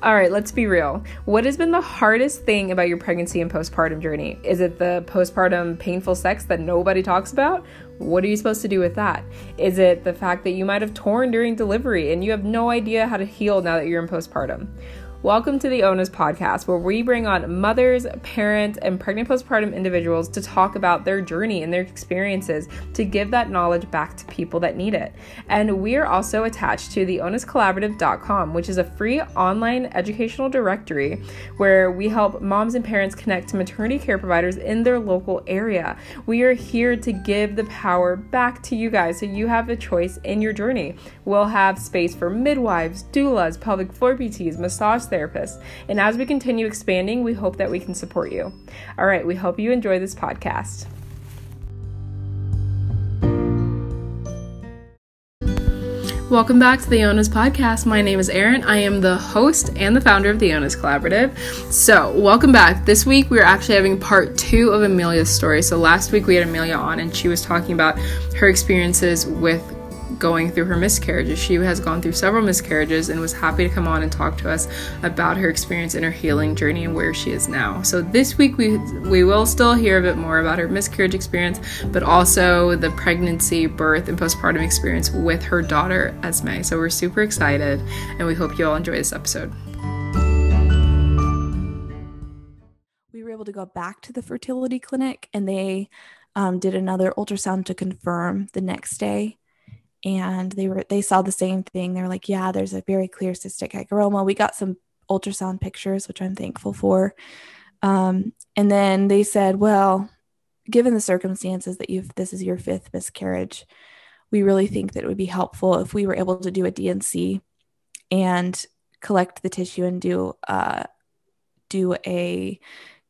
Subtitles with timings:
[0.00, 1.02] All right, let's be real.
[1.24, 4.38] What has been the hardest thing about your pregnancy and postpartum journey?
[4.44, 7.66] Is it the postpartum painful sex that nobody talks about?
[7.98, 9.24] What are you supposed to do with that?
[9.56, 12.70] Is it the fact that you might have torn during delivery and you have no
[12.70, 14.68] idea how to heal now that you're in postpartum?
[15.24, 20.28] Welcome to the Onas podcast, where we bring on mothers, parents, and pregnant postpartum individuals
[20.28, 24.60] to talk about their journey and their experiences to give that knowledge back to people
[24.60, 25.12] that need it.
[25.48, 31.20] And we are also attached to the onuscollaborative.com, which is a free online educational directory
[31.56, 35.96] where we help moms and parents connect to maternity care providers in their local area.
[36.26, 39.74] We are here to give the power back to you guys so you have a
[39.74, 40.94] choice in your journey.
[41.24, 45.62] We'll have space for midwives, doulas, pelvic floor PTs, massage therapists.
[45.88, 48.52] And as we continue expanding, we hope that we can support you.
[48.98, 50.86] All right, we hope you enjoy this podcast.
[56.30, 57.86] Welcome back to the Onas podcast.
[57.86, 58.62] My name is Erin.
[58.64, 61.34] I am the host and the founder of the Onas Collaborative.
[61.72, 62.84] So, welcome back.
[62.84, 65.62] This week we are actually having part two of Amelia's story.
[65.62, 67.98] So, last week we had Amelia on and she was talking about
[68.36, 69.62] her experiences with
[70.18, 71.38] going through her miscarriages.
[71.38, 74.50] She has gone through several miscarriages and was happy to come on and talk to
[74.50, 74.68] us
[75.02, 77.82] about her experience in her healing journey and where she is now.
[77.82, 81.60] So this week we we will still hear a bit more about her miscarriage experience,
[81.86, 86.62] but also the pregnancy, birth, and postpartum experience with her daughter Esme.
[86.62, 87.80] So we're super excited
[88.18, 89.52] and we hope you all enjoy this episode.
[93.12, 95.88] We were able to go back to the fertility clinic and they
[96.36, 99.38] um, did another ultrasound to confirm the next day
[100.04, 101.94] and they were they saw the same thing.
[101.94, 104.76] They're like yeah there's a very clear cystic hygroma we got some
[105.10, 107.14] ultrasound pictures which i'm thankful for.
[107.80, 110.10] Um, and then they said well
[110.70, 113.64] given the circumstances that you've this is your fifth miscarriage
[114.30, 116.72] we really think that it would be helpful if we were able to do a
[116.72, 117.40] dnc
[118.10, 118.66] and
[119.00, 120.84] collect the tissue and do uh,
[121.68, 122.58] do a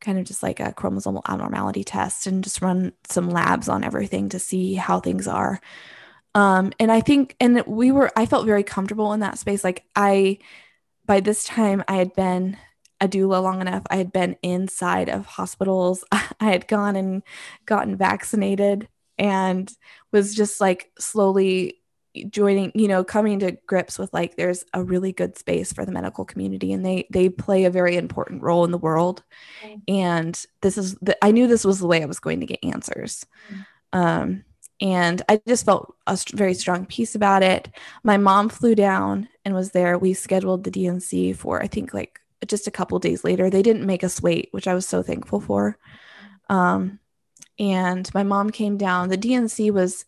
[0.01, 4.29] kind of just like a chromosomal abnormality test and just run some labs on everything
[4.29, 5.59] to see how things are
[6.39, 9.61] um, and I think, and we were, I felt very comfortable in that space.
[9.61, 10.37] Like I,
[11.05, 12.55] by this time, I had been
[13.01, 13.83] a doula long enough.
[13.89, 16.05] I had been inside of hospitals.
[16.13, 17.23] I had gone and
[17.65, 19.69] gotten vaccinated and
[20.13, 21.75] was just like slowly
[22.29, 25.91] joining you know coming to grips with like there's a really good space for the
[25.91, 29.21] medical community and they they play a very important role in the world
[29.63, 29.79] mm.
[29.87, 32.63] and this is the, i knew this was the way i was going to get
[32.63, 33.63] answers mm.
[33.93, 34.43] um
[34.81, 37.69] and I just felt a very strong peace about it.
[38.03, 39.97] My mom flew down and was there.
[39.97, 43.49] We scheduled the DNC for I think like just a couple days later.
[43.49, 45.77] They didn't make us wait, which I was so thankful for.
[46.49, 46.99] Um,
[47.57, 49.09] and my mom came down.
[49.09, 50.05] The DNC was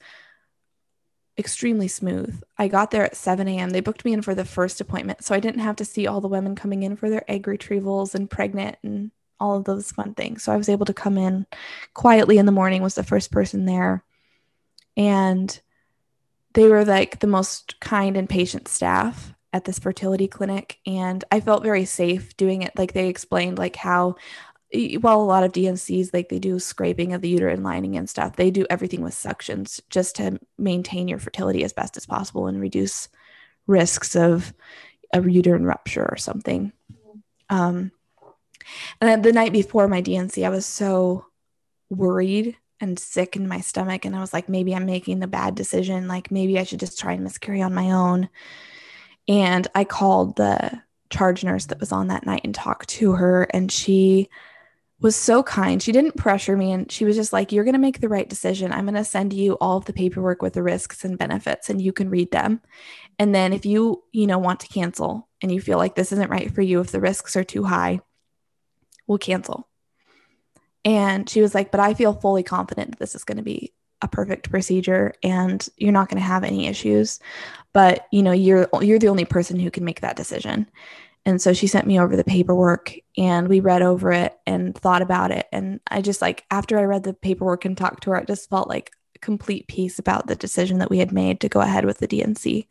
[1.38, 2.42] extremely smooth.
[2.58, 3.72] I got there at 7 a.m.
[3.72, 6.22] They booked me in for the first appointment, so I didn't have to see all
[6.22, 10.14] the women coming in for their egg retrievals and pregnant and all of those fun
[10.14, 10.44] things.
[10.44, 11.46] So I was able to come in
[11.94, 12.82] quietly in the morning.
[12.82, 14.04] Was the first person there
[14.98, 15.60] and
[16.54, 20.80] they were like the most kind and patient staff at this fertility clinic.
[20.86, 22.78] And i felt very safe doing it.
[22.78, 24.16] Like they explained like how
[25.02, 28.38] while a lot of dncs like they do scraping of the uterine lining and stuff
[28.38, 32.62] they do everything with suctions just to maintain your fertility as best as possible and
[32.62, 33.10] reduce
[33.68, 34.54] risks of
[35.14, 36.72] a uterine rupture or something.
[37.50, 37.92] Um,
[39.02, 41.26] and the night before my dnc i was so
[41.90, 44.06] worried and sick in my stomach.
[44.06, 46.08] And I was like, maybe I'm making the bad decision.
[46.08, 48.30] Like, maybe I should just try and miscarry on my own.
[49.28, 53.44] And I called the charge nurse that was on that night and talked to her.
[53.44, 54.30] And she
[55.00, 55.82] was so kind.
[55.82, 56.72] She didn't pressure me.
[56.72, 58.72] And she was just like, You're going to make the right decision.
[58.72, 61.82] I'm going to send you all of the paperwork with the risks and benefits, and
[61.82, 62.62] you can read them.
[63.20, 66.30] And then if you, you know, want to cancel and you feel like this isn't
[66.30, 68.00] right for you, if the risks are too high,
[69.08, 69.68] we'll cancel.
[70.84, 73.74] And she was like, But I feel fully confident that this is going to be
[74.02, 77.20] a perfect procedure and you're not going to have any issues.
[77.74, 80.68] But, you know, you're you're the only person who can make that decision.
[81.26, 85.04] And so she sent me over the paperwork and we read over it and thought
[85.04, 85.48] about it.
[85.52, 88.50] And I just like, after I read the paperwork and talked to her, it just
[88.50, 88.92] felt like
[89.22, 92.66] complete peace about the decision that we had made to go ahead with the DNC.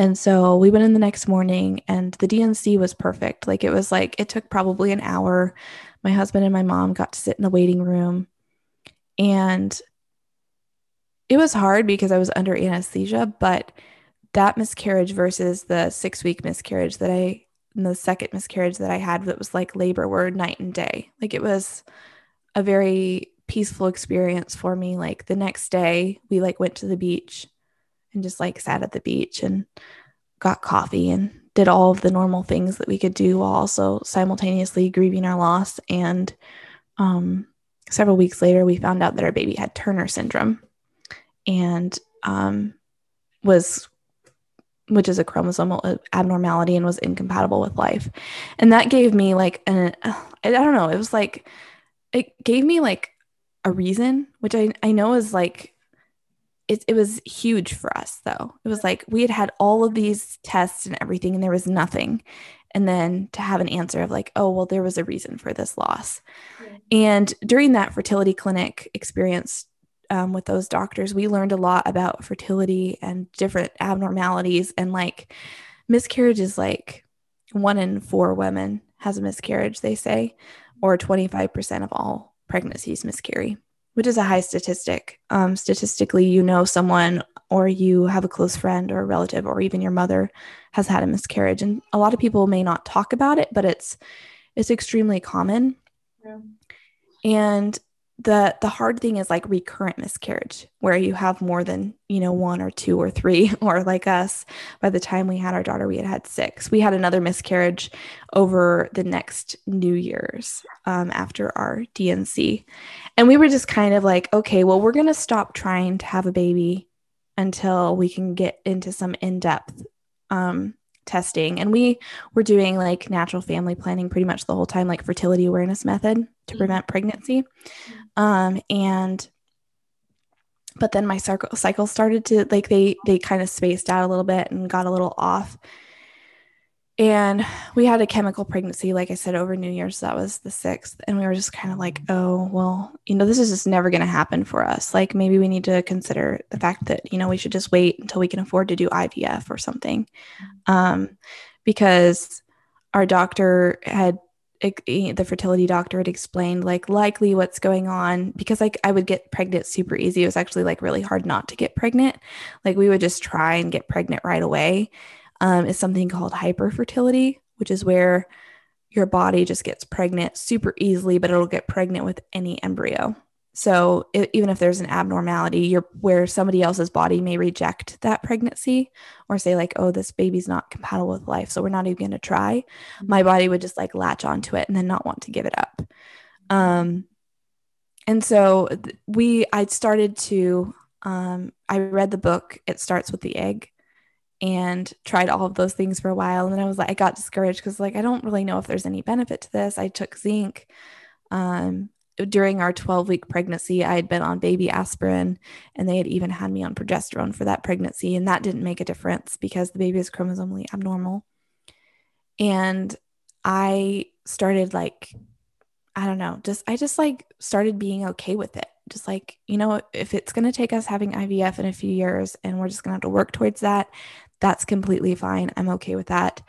[0.00, 3.46] And so we went in the next morning and the DNC was perfect.
[3.46, 5.54] Like it was like, it took probably an hour
[6.02, 8.26] my husband and my mom got to sit in the waiting room
[9.18, 9.78] and
[11.28, 13.72] it was hard because I was under anesthesia, but
[14.32, 17.44] that miscarriage versus the six week miscarriage that I,
[17.74, 21.10] the second miscarriage that I had that was like labor were night and day.
[21.20, 21.84] Like it was
[22.54, 24.96] a very peaceful experience for me.
[24.96, 27.46] Like the next day, we like went to the beach
[28.12, 29.66] and just like sat at the beach and
[30.38, 34.00] got coffee and did all of the normal things that we could do while also
[34.04, 35.80] simultaneously grieving our loss.
[35.88, 36.32] And
[36.98, 37.46] um,
[37.90, 40.62] several weeks later, we found out that our baby had Turner syndrome
[41.46, 42.74] and um,
[43.42, 43.88] was,
[44.88, 48.08] which is a chromosomal abnormality and was incompatible with life.
[48.58, 51.48] And that gave me like an, I don't know, it was like,
[52.12, 53.10] it gave me like
[53.64, 55.74] a reason, which I, I know is like
[56.70, 58.54] it, it was huge for us though.
[58.64, 61.66] It was like we had had all of these tests and everything and there was
[61.66, 62.22] nothing.
[62.72, 65.52] And then to have an answer of like oh well there was a reason for
[65.52, 66.20] this loss.
[66.62, 66.76] Yeah.
[66.92, 69.66] and during that fertility clinic experience
[70.10, 74.72] um, with those doctors we learned a lot about fertility and different abnormalities.
[74.78, 75.34] And like
[75.88, 77.04] miscarriage is like
[77.50, 80.36] one in four women has a miscarriage they say
[80.80, 83.56] or 25% of all pregnancies miscarry
[84.00, 85.20] which is a high statistic.
[85.28, 89.60] Um, statistically, you know someone or you have a close friend or a relative or
[89.60, 90.30] even your mother
[90.72, 93.66] has had a miscarriage, and a lot of people may not talk about it, but
[93.66, 93.98] it's
[94.56, 95.76] it's extremely common.
[96.24, 96.38] Yeah.
[97.24, 97.78] And
[98.22, 102.32] the the hard thing is like recurrent miscarriage where you have more than you know
[102.32, 104.44] one or two or three or like us.
[104.80, 106.70] By the time we had our daughter we had had six.
[106.70, 107.90] We had another miscarriage
[108.34, 112.64] over the next new year's um, after our dnc
[113.16, 116.06] and we were just kind of like okay well we're going to stop trying to
[116.06, 116.88] have a baby
[117.36, 119.82] until we can get into some in-depth
[120.30, 120.74] um,
[121.10, 121.58] testing.
[121.58, 121.98] And we
[122.34, 126.16] were doing like natural family planning pretty much the whole time like fertility awareness method
[126.16, 126.58] to mm-hmm.
[126.58, 127.44] prevent pregnancy
[128.16, 129.28] um, and
[130.76, 134.08] but then my cycle cycle started to like they they kind of spaced out a
[134.08, 135.58] little bit and got a little off.
[136.98, 139.96] And we had a chemical pregnancy, like I said, over New Year's.
[139.96, 141.00] So that was the sixth.
[141.08, 143.88] And we were just kind of like, oh, well, you know, this is just never
[143.88, 144.92] going to happen for us.
[144.92, 147.98] Like maybe we need to consider the fact that, you know, we should just wait
[148.00, 150.06] until we can afford to do IVF or something.
[150.66, 151.16] Um,
[151.64, 152.42] because
[152.92, 154.18] our doctor had
[154.60, 159.32] the fertility doctor had explained like likely what's going on because like I would get
[159.32, 160.22] pregnant super easy.
[160.22, 162.16] It was actually like really hard not to get pregnant.
[162.64, 164.90] Like we would just try and get pregnant right away.
[165.42, 168.26] Um, is something called hyperfertility, which is where
[168.90, 173.16] your body just gets pregnant super easily, but it'll get pregnant with any embryo.
[173.60, 178.22] So it, even if there's an abnormality, you're where somebody else's body may reject that
[178.22, 178.90] pregnancy
[179.28, 182.10] or say like, "Oh, this baby's not compatible with life, so we're not even going
[182.12, 182.64] to try."
[183.02, 185.58] My body would just like latch onto it and then not want to give it
[185.58, 185.82] up.
[186.48, 187.04] Um,
[188.06, 188.66] and so
[189.06, 192.60] we, I started to, um, I read the book.
[192.66, 193.68] It starts with the egg,
[194.40, 196.94] and tried all of those things for a while, and then I was like, I
[196.94, 199.76] got discouraged because like I don't really know if there's any benefit to this.
[199.76, 200.66] I took zinc.
[201.30, 201.90] Um,
[202.24, 205.38] during our 12 week pregnancy, I had been on baby aspirin
[205.74, 208.16] and they had even had me on progesterone for that pregnancy.
[208.16, 211.24] And that didn't make a difference because the baby is chromosomally abnormal.
[212.38, 212.94] And
[213.44, 215.14] I started like,
[215.94, 218.66] I don't know, just, I just like started being okay with it.
[218.88, 221.90] Just like, you know, if it's going to take us having IVF in a few
[221.90, 223.88] years and we're just going to have to work towards that,
[224.40, 225.52] that's completely fine.
[225.56, 226.42] I'm okay with that.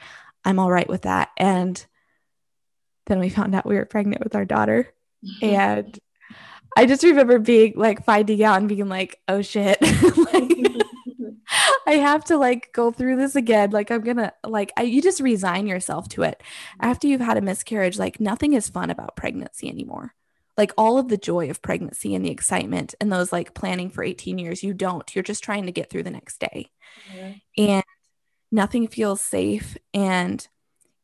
[0.43, 1.29] I'm all right with that.
[1.37, 1.85] And
[3.05, 4.93] then we found out we were pregnant with our daughter
[5.41, 5.99] and
[6.75, 9.77] I just remember being like finding out and being like, oh shit.
[10.33, 10.51] like,
[11.85, 13.71] I have to like go through this again.
[13.71, 16.41] Like I'm gonna like I, you just resign yourself to it.
[16.79, 20.13] After you've had a miscarriage, like nothing is fun about pregnancy anymore.
[20.57, 24.03] Like all of the joy of pregnancy and the excitement and those like planning for
[24.03, 25.13] 18 years, you don't.
[25.15, 26.69] You're just trying to get through the next day.
[27.57, 27.83] And
[28.51, 29.77] nothing feels safe.
[29.93, 30.45] And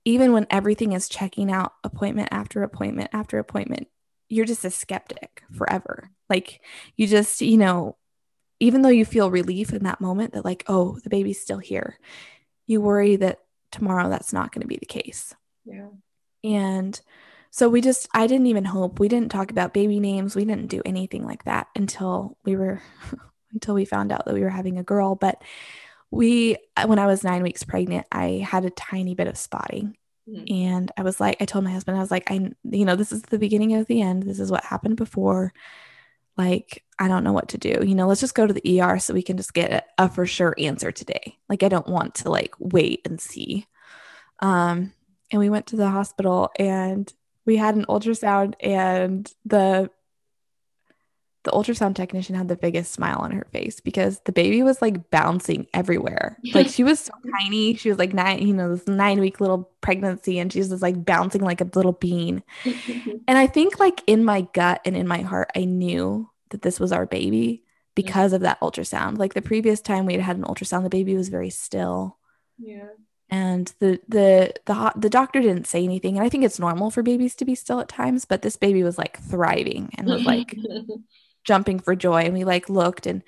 [0.06, 3.88] even when everything is checking out appointment after appointment after appointment,
[4.30, 5.58] you're just a skeptic mm-hmm.
[5.58, 6.12] forever.
[6.30, 6.62] Like
[6.96, 7.98] you just, you know,
[8.60, 12.00] even though you feel relief in that moment that like, oh, the baby's still here,
[12.66, 13.40] you worry that
[13.72, 15.34] tomorrow that's not going to be the case.
[15.66, 15.90] Yeah.
[16.44, 17.00] And
[17.52, 19.00] so we just I didn't even hope.
[19.00, 20.36] We didn't talk about baby names.
[20.36, 22.82] We didn't do anything like that until we were
[23.54, 25.42] until we found out that we were having a girl, but
[26.12, 29.98] we when I was 9 weeks pregnant, I had a tiny bit of spotting
[30.30, 30.54] Mm-hmm.
[30.54, 33.12] And I was like, I told my husband, I was like, I, you know, this
[33.12, 34.24] is the beginning of the end.
[34.24, 35.54] This is what happened before.
[36.38, 37.80] Like, I don't know what to do.
[37.84, 40.10] You know, let's just go to the ER so we can just get a, a
[40.10, 41.38] for sure answer today.
[41.50, 43.68] Like, I don't want to like wait and see.
[44.40, 44.94] Um,
[45.32, 47.12] and we went to the hospital and
[47.46, 49.90] we had an ultrasound and the
[51.48, 55.10] the ultrasound technician had the biggest smile on her face because the baby was like
[55.10, 56.38] bouncing everywhere.
[56.54, 57.76] Like she was so tiny.
[57.76, 61.06] She was like nine, you know, this nine week little pregnancy, and she's just like
[61.06, 62.44] bouncing like a little bean.
[63.28, 66.80] and I think like in my gut and in my heart, I knew that this
[66.80, 67.64] was our baby
[67.96, 69.18] because of that ultrasound.
[69.18, 72.18] Like the previous time we had had an ultrasound, the baby was very still.
[72.60, 72.88] Yeah.
[73.30, 77.04] and the the the the doctor didn't say anything and i think it's normal for
[77.04, 80.56] babies to be still at times but this baby was like thriving and was like
[81.48, 83.24] jumping for joy and we like looked and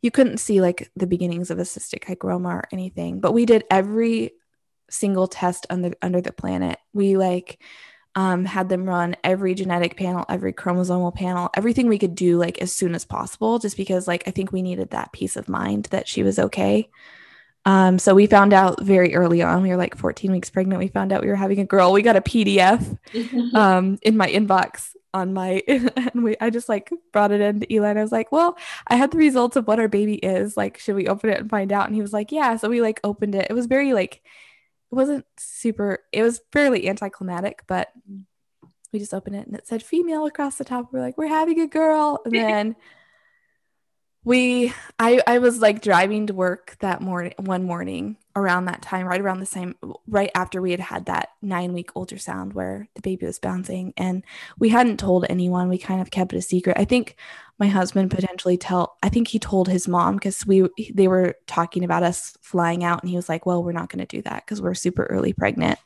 [0.00, 3.64] you couldn't see like the beginnings of a cystic hygroma or anything but we did
[3.70, 4.30] every
[4.88, 7.60] single test under under the planet we like
[8.14, 12.58] um, had them run every genetic panel every chromosomal panel everything we could do like
[12.62, 15.84] as soon as possible just because like i think we needed that peace of mind
[15.86, 16.88] that she was okay
[17.64, 20.78] um, so we found out very early on, we were like 14 weeks pregnant.
[20.78, 21.92] We found out we were having a girl.
[21.92, 22.98] We got a PDF
[23.54, 27.72] um, in my inbox on my, and we, I just like brought it in to
[27.72, 30.56] Eli and I was like, well, I had the results of what our baby is.
[30.56, 31.86] Like, should we open it and find out?
[31.86, 32.56] And he was like, yeah.
[32.56, 33.46] So we like opened it.
[33.50, 34.22] It was very like,
[34.90, 37.88] it wasn't super, it was fairly anticlimactic, but
[38.92, 40.92] we just opened it and it said female across the top.
[40.92, 42.20] We're like, we're having a girl.
[42.24, 42.76] And then
[44.28, 49.06] we i i was like driving to work that morning one morning around that time
[49.06, 49.74] right around the same
[50.06, 54.22] right after we had had that nine week ultrasound where the baby was bouncing and
[54.58, 55.68] we hadn't told anyone.
[55.68, 56.76] We kind of kept it a secret.
[56.78, 57.16] I think
[57.58, 61.82] my husband potentially tell i think he told his mom because we they were talking
[61.82, 64.44] about us flying out and he was like well we're not going to do that
[64.44, 65.78] because we're super early pregnant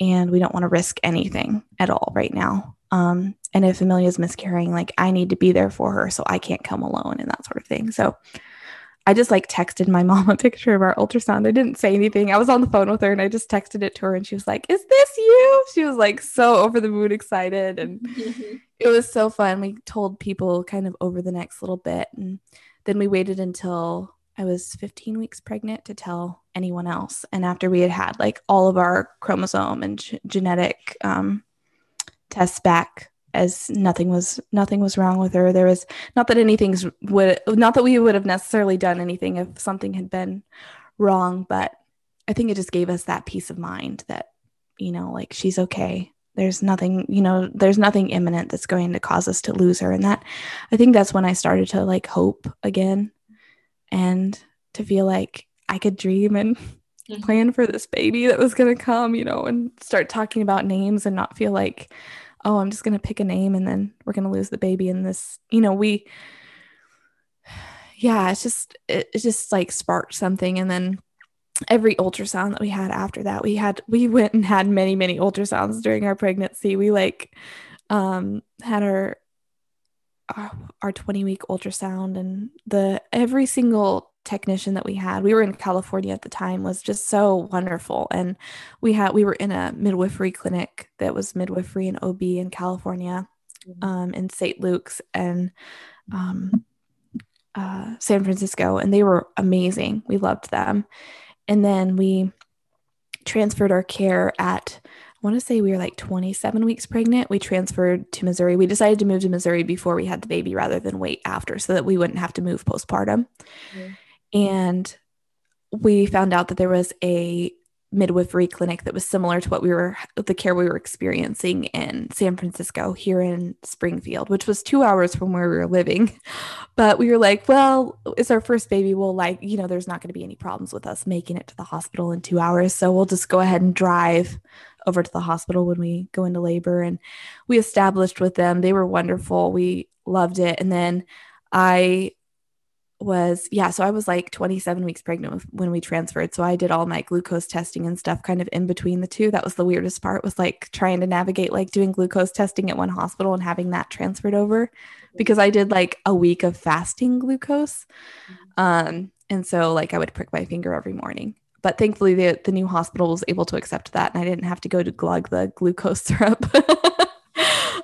[0.00, 4.18] and we don't want to risk anything at all right now um, and if Amelia's
[4.18, 7.28] miscarrying, like I need to be there for her so I can't come alone and
[7.28, 7.90] that sort of thing.
[7.90, 8.16] So
[9.06, 11.46] I just like texted my mom a picture of our ultrasound.
[11.46, 12.32] I didn't say anything.
[12.32, 14.26] I was on the phone with her and I just texted it to her and
[14.26, 15.64] she was like, Is this you?
[15.74, 17.78] She was like so over the moon excited.
[17.78, 18.00] And
[18.78, 19.60] it was so fun.
[19.60, 22.08] We told people kind of over the next little bit.
[22.16, 22.40] And
[22.84, 27.24] then we waited until I was 15 weeks pregnant to tell anyone else.
[27.32, 31.44] And after we had had like all of our chromosome and g- genetic um,
[32.30, 35.52] tests back as nothing was nothing was wrong with her.
[35.52, 39.58] There was not that anything's would not that we would have necessarily done anything if
[39.58, 40.42] something had been
[40.98, 41.72] wrong but
[42.28, 44.32] i think it just gave us that peace of mind that
[44.78, 46.12] you know like she's okay.
[46.36, 49.92] There's nothing you know there's nothing imminent that's going to cause us to lose her.
[49.92, 50.24] And that
[50.72, 53.12] i think that's when i started to like hope again
[53.90, 54.38] and
[54.74, 56.56] to feel like i could dream and
[57.10, 57.22] mm-hmm.
[57.22, 60.64] plan for this baby that was going to come you know and start talking about
[60.64, 61.92] names and not feel like
[62.44, 64.58] oh, I'm just going to pick a name and then we're going to lose the
[64.58, 66.06] baby in this, you know, we,
[67.96, 70.58] yeah, it's just, it, it just like sparked something.
[70.58, 70.98] And then
[71.68, 75.18] every ultrasound that we had after that, we had, we went and had many, many
[75.18, 76.76] ultrasounds during our pregnancy.
[76.76, 77.36] We like,
[77.90, 79.16] um, had our,
[80.80, 85.54] our 20 week ultrasound and the every single technician that we had we were in
[85.54, 88.36] california at the time was just so wonderful and
[88.80, 93.26] we had we were in a midwifery clinic that was midwifery and ob in california
[93.66, 93.84] mm-hmm.
[93.84, 95.50] um, in st luke's and
[96.12, 96.64] um,
[97.54, 100.84] uh, san francisco and they were amazing we loved them
[101.48, 102.30] and then we
[103.24, 104.80] transferred our care at
[105.22, 107.28] I want to say we were like 27 weeks pregnant.
[107.28, 108.56] We transferred to Missouri.
[108.56, 111.58] We decided to move to Missouri before we had the baby rather than wait after
[111.58, 113.26] so that we wouldn't have to move postpartum.
[113.74, 113.92] Mm-hmm.
[114.32, 114.96] And
[115.72, 117.52] we found out that there was a
[117.92, 122.08] midwifery clinic that was similar to what we were the care we were experiencing in
[122.12, 126.12] San Francisco here in Springfield, which was 2 hours from where we were living.
[126.76, 130.00] But we were like, well, it's our first baby, we'll like, you know, there's not
[130.00, 132.72] going to be any problems with us making it to the hospital in 2 hours,
[132.72, 134.38] so we'll just go ahead and drive
[134.86, 136.98] over to the hospital when we go into labor and
[137.48, 138.62] we established with them.
[138.62, 139.52] They were wonderful.
[139.52, 140.58] We loved it.
[140.58, 141.04] And then
[141.52, 142.12] I
[143.00, 146.70] was yeah so i was like 27 weeks pregnant when we transferred so i did
[146.70, 149.30] all my glucose testing and stuff kind of in between the two.
[149.30, 152.76] That was the weirdest part was like trying to navigate like doing glucose testing at
[152.76, 154.70] one hospital and having that transferred over
[155.16, 157.86] because i did like a week of fasting glucose
[158.56, 161.34] um and so like i would prick my finger every morning.
[161.62, 164.60] But thankfully the, the new hospital was able to accept that and i didn't have
[164.62, 166.44] to go to glug the glucose syrup.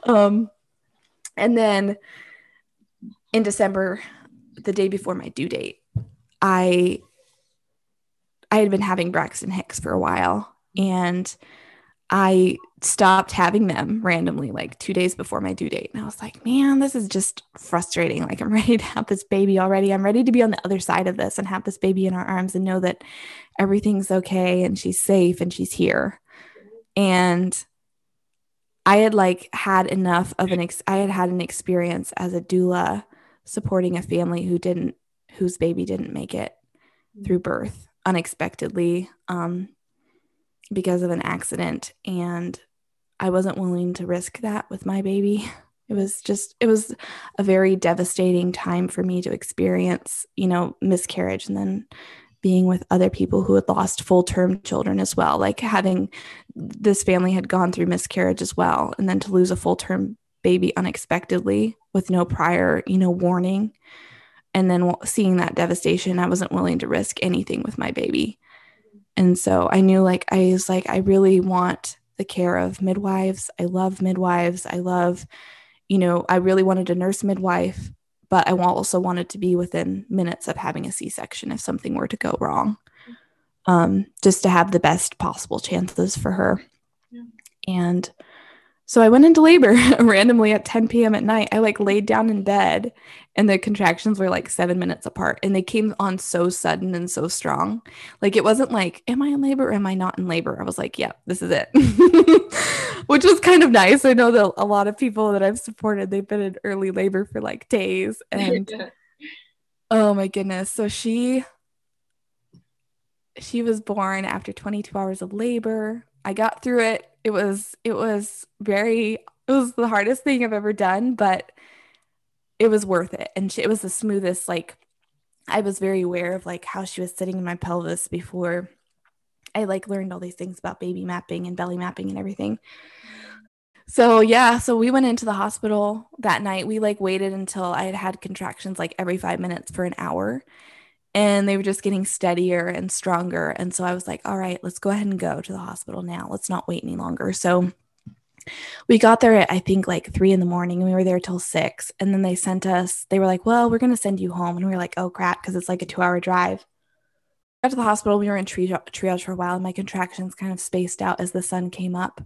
[0.05, 0.51] Um
[1.37, 1.97] and then
[3.33, 4.01] in december
[4.57, 5.79] the day before my due date,
[6.41, 7.01] I
[8.51, 11.35] I had been having Braxton Hicks for a while and
[12.09, 16.23] I stopped having them randomly like 2 days before my due date and I was
[16.23, 18.23] like, "Man, this is just frustrating.
[18.23, 19.93] Like I'm ready to have this baby already.
[19.93, 22.15] I'm ready to be on the other side of this and have this baby in
[22.15, 23.03] our arms and know that
[23.59, 26.21] everything's okay and she's safe and she's here."
[26.97, 27.67] And
[28.87, 32.41] I had like had enough of an ex- I had had an experience as a
[32.41, 33.05] doula
[33.47, 34.95] supporting a family who didn't
[35.33, 36.55] whose baby didn't make it
[37.25, 39.69] through birth unexpectedly um,
[40.73, 42.61] because of an accident and
[43.19, 45.49] i wasn't willing to risk that with my baby
[45.89, 46.95] it was just it was
[47.39, 51.87] a very devastating time for me to experience you know miscarriage and then
[52.47, 55.37] being with other people who had lost full term children as well.
[55.37, 56.09] Like having
[56.55, 58.95] this family had gone through miscarriage as well.
[58.99, 63.73] And then to lose a full term baby unexpectedly with no prior, you know, warning.
[64.55, 68.39] And then seeing that devastation, I wasn't willing to risk anything with my baby.
[69.17, 73.51] And so I knew like, I was like, I really want the care of midwives.
[73.59, 74.67] I love midwives.
[74.67, 75.27] I love,
[75.89, 77.91] you know, I really wanted a nurse midwife
[78.29, 81.95] but I also wanted to be within minutes of having a C section if something
[81.95, 82.77] were to go wrong,
[83.67, 86.63] um, just to have the best possible chances for her.
[87.11, 87.23] Yeah.
[87.69, 88.11] And
[88.89, 91.17] so I went into labor randomly at 10 p.m.
[91.17, 91.49] at night.
[91.51, 92.93] I like laid down in bed
[93.35, 97.11] and the contractions were like seven minutes apart and they came on so sudden and
[97.11, 97.83] so strong.
[98.23, 100.57] Like it wasn't like, am I in labor or am I not in labor?
[100.61, 101.69] I was like, yeah, this is it,
[103.07, 104.05] which was kind of nice.
[104.05, 107.25] I know that a lot of people that I've supported, they've been in early labor
[107.25, 108.23] for like days.
[108.31, 108.91] And
[109.91, 110.71] oh my goodness.
[110.71, 111.45] So she,
[113.39, 116.05] she was born after 22 hours of labor.
[116.25, 119.15] I got through it it was it was very
[119.49, 121.51] it was the hardest thing I've ever done, but
[122.61, 123.31] it was worth it.
[123.35, 124.77] And she, it was the smoothest like
[125.49, 128.71] I was very aware of like how she was sitting in my pelvis before
[129.57, 132.61] I like learned all these things about baby mapping and belly mapping and everything.
[133.89, 136.69] So yeah, so we went into the hospital that night.
[136.69, 140.45] We like waited until I had had contractions like every 5 minutes for an hour
[141.17, 143.49] and they were just getting steadier and stronger.
[143.49, 146.03] And so I was like, all right, let's go ahead and go to the hospital
[146.03, 146.29] now.
[146.31, 147.33] Let's not wait any longer.
[147.33, 147.73] So
[148.87, 151.19] we got there at I think like three in the morning and we were there
[151.19, 151.91] till six.
[151.99, 154.59] And then they sent us, they were like, well, we're going to send you home.
[154.59, 156.67] And we were like, oh crap, because it's like a two hour drive.
[157.63, 160.53] Got to the hospital, we were in triage for a while, and my contractions kind
[160.53, 162.21] of spaced out as the sun came up.